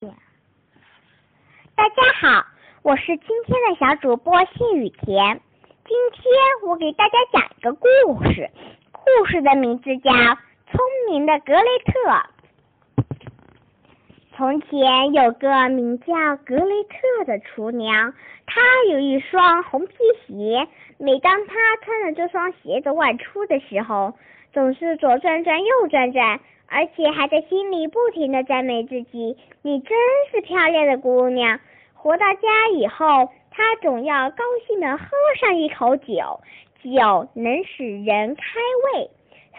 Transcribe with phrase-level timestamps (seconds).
[0.00, 2.46] 大家好，
[2.82, 5.40] 我是今天的小主播谢雨田。
[5.84, 8.48] 今天我给大家讲一个故事，
[8.92, 10.12] 故事的名字叫
[10.70, 10.80] 《聪
[11.10, 11.92] 明的格雷特》。
[14.36, 18.14] 从前有个名叫格雷特的厨娘，
[18.46, 18.60] 她
[18.92, 19.94] 有一双红皮
[20.28, 20.68] 鞋。
[20.98, 24.14] 每当她穿着这双鞋子外出的时候，
[24.52, 26.40] 总是左转转右转转。
[26.70, 29.96] 而且还在心里不停的赞美自己：“你真
[30.30, 31.58] 是漂亮的姑娘。”
[31.96, 35.06] 回到家以后，她总要高兴的喝
[35.40, 36.40] 上一口酒，
[36.82, 38.42] 酒能使人开
[38.92, 39.08] 胃，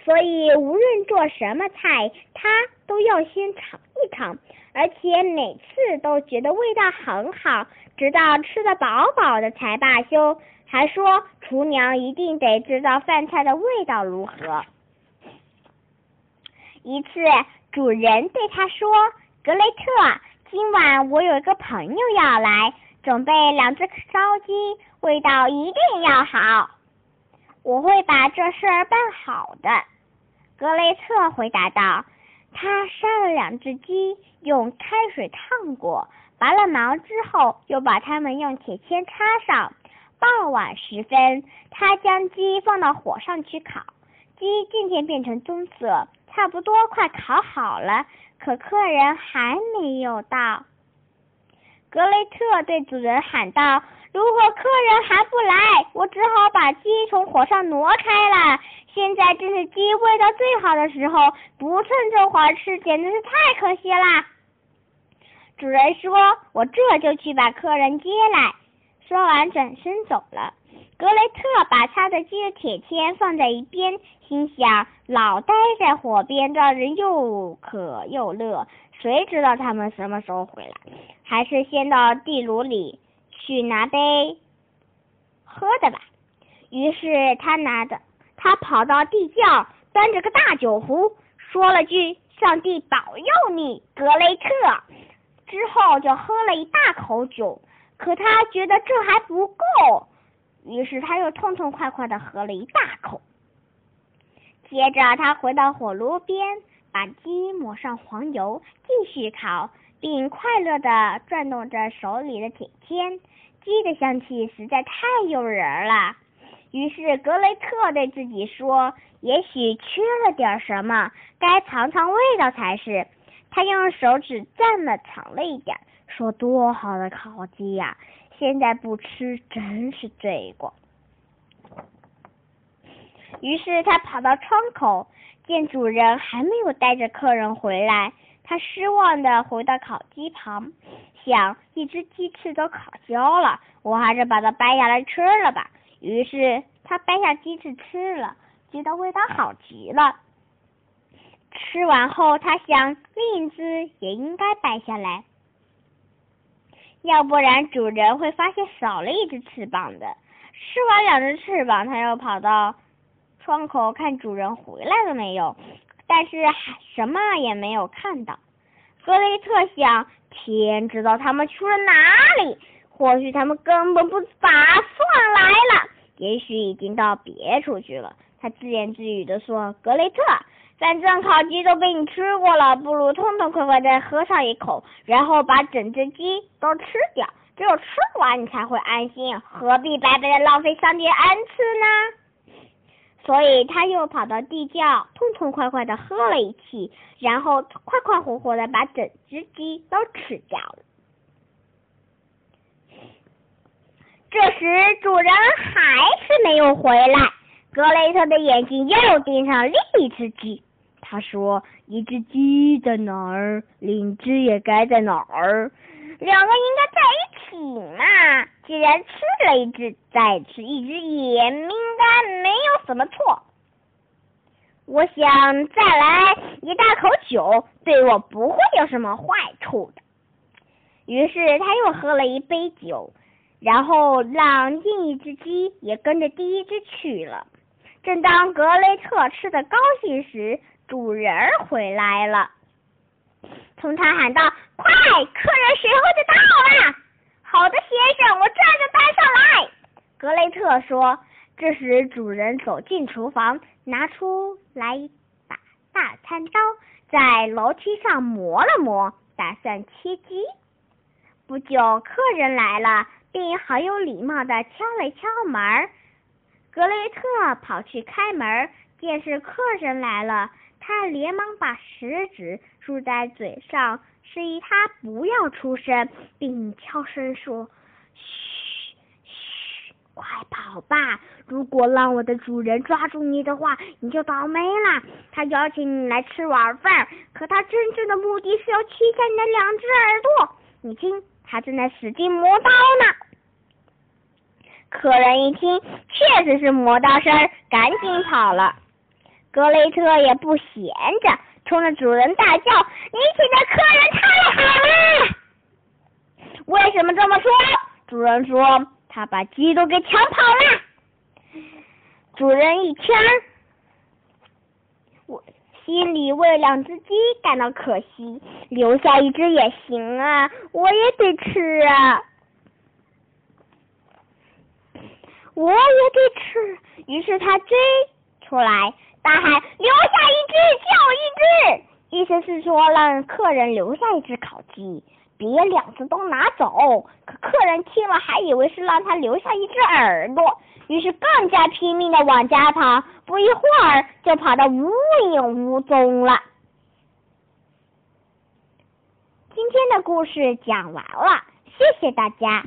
[0.06, 2.48] 所以无论做什么菜，她
[2.86, 4.38] 都要先尝一尝，
[4.74, 7.66] 而且每次都觉得味道很好，
[7.98, 10.40] 直到吃得饱饱的才罢休。
[10.68, 14.64] 还说厨娘一定得知道饭菜的味道如何。
[16.84, 17.10] 一次，
[17.72, 18.90] 主人对他说
[19.44, 20.20] ：“格雷特，
[20.50, 24.54] 今晚我有一个朋友要来，准备两只烧鸡，
[25.02, 26.70] 味道一定要好。
[27.64, 29.70] 我会把这事儿办好的。”
[30.58, 32.06] 格雷特回答道。
[32.52, 36.08] 他杀了两只鸡，用开水烫过，
[36.40, 39.14] 拔了毛之后，又把它们用铁签插
[39.46, 39.72] 上。
[40.18, 43.82] 傍晚时分，他将鸡放到火上去烤，
[44.40, 46.08] 鸡渐渐变成棕色。
[46.34, 48.06] 差不多快烤好了，
[48.40, 50.64] 可客人还没有到。
[51.90, 53.82] 格雷特对主人喊道
[54.14, 58.60] ：“如果客人还不来，我只好把鸡从火上挪开了。
[58.94, 64.26] 现在正是鸡味道最好的时候，不趁这会儿吃，简直是太可惜啦。”
[65.58, 68.54] 主人说：“我这就去把客人接来。”
[69.08, 70.54] 说完，转身走了。
[71.00, 73.98] 格雷特把他的鸡的铁签放在一边，
[74.28, 78.68] 心想：老待在火边，让人又渴又乐。
[79.00, 80.74] 谁知道他们什么时候回来？
[81.24, 83.00] 还是先到地炉里
[83.32, 84.38] 去拿杯
[85.46, 86.02] 喝的吧。
[86.70, 87.08] 于是
[87.40, 87.98] 他拿着，
[88.36, 94.50] 他跑到地窖，端着个大酒壶，说了句：“上帝保佑你，格雷特。”
[95.48, 97.62] 之后就喝了一大口酒。
[97.96, 100.08] 可他觉得这还不够。
[100.70, 103.22] 于是他又痛痛快快的喝了一大口，
[104.70, 106.38] 接着他回到火炉边，
[106.92, 113.20] 把鸡抹上黄油，继续烤，并快乐的转动着手里的铁签。
[113.66, 114.92] 鸡的香气实在太
[115.28, 116.16] 诱人了。
[116.72, 123.08] 于是格雷特对自己说：“也许缺了点什么，该尝尝味道才是。”
[123.52, 125.76] 他用手指蘸了尝了一点，
[126.08, 127.98] 说：“多好的烤鸡呀！”
[128.40, 130.74] 现在不吃真是罪过。
[133.42, 135.08] 于是他跑到窗口，
[135.46, 138.14] 见主人还没有带着客人回来，
[138.44, 140.72] 他失望的回到烤鸡旁，
[141.26, 145.70] 想一只鸡翅都烤焦了，我还是把它掰下来吃了吧。
[146.00, 148.36] 于是他掰下鸡翅吃了，
[148.72, 150.16] 觉得味道好极了。
[151.52, 155.24] 吃完后，他想另一只也应该掰下来。
[157.02, 160.06] 要不然主人会发现少了一只翅膀的。
[160.54, 162.76] 吃完两只翅膀，他又跑到
[163.40, 165.56] 窗口看主人回来了没有，
[166.06, 168.38] 但是还什么也没有看到。
[169.06, 172.58] 格雷特想，天知道他们去了哪里？
[172.90, 178.14] 或许他们根本不打算来了，也许已经到别处去了。
[178.42, 180.22] 他自言自语地说：“格雷特。”
[180.80, 187.28] 反正烤鸡都被你吃过了，不如痛痛快快再喝上一口，然后把整只鸡都吃掉。
[187.58, 187.84] 只有吃
[188.18, 191.16] 完你才会安心，何必白白的浪费上帝恩
[191.48, 192.54] 赐呢？
[193.26, 200.78] 所以他又跑到地窖，痛痛快快的喝了一气，然后快快活活的把整只鸡都吃掉了。
[204.32, 205.82] 这时主人还
[206.26, 207.34] 是没有回来，
[207.74, 210.64] 格雷特的眼睛又盯上另一只鸡。
[211.10, 215.72] 他说：“一只鸡在哪儿，另一只也该在哪儿，
[216.20, 217.58] 两个应该在一起
[217.98, 218.46] 嘛。
[218.68, 219.10] 既然吃
[219.48, 221.68] 了一只，再吃一只也应
[221.98, 223.42] 该没有什么错。
[224.86, 230.02] 我想再来一大口酒，对我不会有什么坏处的。”
[231.08, 233.12] 于是他又喝了一杯酒，
[233.60, 237.48] 然后让另一只鸡也跟着第一只去了。
[238.04, 240.60] 正当格雷特吃的高兴时，
[240.90, 241.32] 主人
[241.68, 242.50] 回来了，
[243.78, 244.42] 从他喊道
[244.76, 246.96] ：“快，客人随后就到了。
[247.44, 249.70] ”“好的，先生，我这就搬上来。”
[250.18, 251.18] 格雷特说。
[251.58, 255.12] 这时，主人走进厨房，拿出来一
[255.50, 255.58] 把
[255.92, 256.60] 大餐刀，
[257.12, 260.46] 在楼梯上磨了磨，打算切鸡。
[261.46, 265.90] 不久，客人来了，并好有礼貌的敲了敲门。
[266.72, 268.70] 格雷特跑去开门，
[269.02, 277.70] 见是客人来了，他连忙把食指竖在嘴上，示意他不要出声，并悄声说
[278.16, 281.20] ：“嘘，嘘，快跑吧！
[281.48, 285.02] 如果让我的主人抓住你的话，你就倒霉了。
[285.32, 290.56] 他邀请你来吃晚饭，可他真正的目的是要切下你的两只耳朵。
[290.82, 293.16] 你听。”他正在使劲磨刀呢。
[294.90, 298.76] 客人一听，确实是磨刀声，赶紧跑了。
[299.52, 300.84] 格雷特也不闲
[301.22, 302.72] 着，冲着主人大叫
[303.12, 305.36] ：“你请的客人太好了！”
[306.68, 307.52] 为什么这么说？
[308.08, 310.82] 主人说：“他把鸡都给抢跑了。”
[312.36, 313.16] 主人一听，
[315.26, 315.44] 我。
[315.86, 322.22] 心里为两只鸡感到可惜，留下一只也行啊，我也得吃啊，
[325.56, 325.78] 我也
[326.14, 326.78] 得吃。
[327.08, 327.76] 于是他追
[328.42, 330.54] 出来，大喊：“留下一只，
[330.86, 331.84] 叫一只！”
[332.18, 335.04] 意思是说让客人留下一只烤鸡，
[335.38, 337.06] 别两只都拿走。
[337.26, 340.60] 可客人听了，还以为是让他留下一只耳朵。
[340.88, 344.92] 于是更加拼命的往家跑，不一会儿就跑得无
[345.34, 346.42] 影无踪了。
[349.54, 351.44] 今天的故事讲完了，
[351.78, 352.64] 谢谢大家。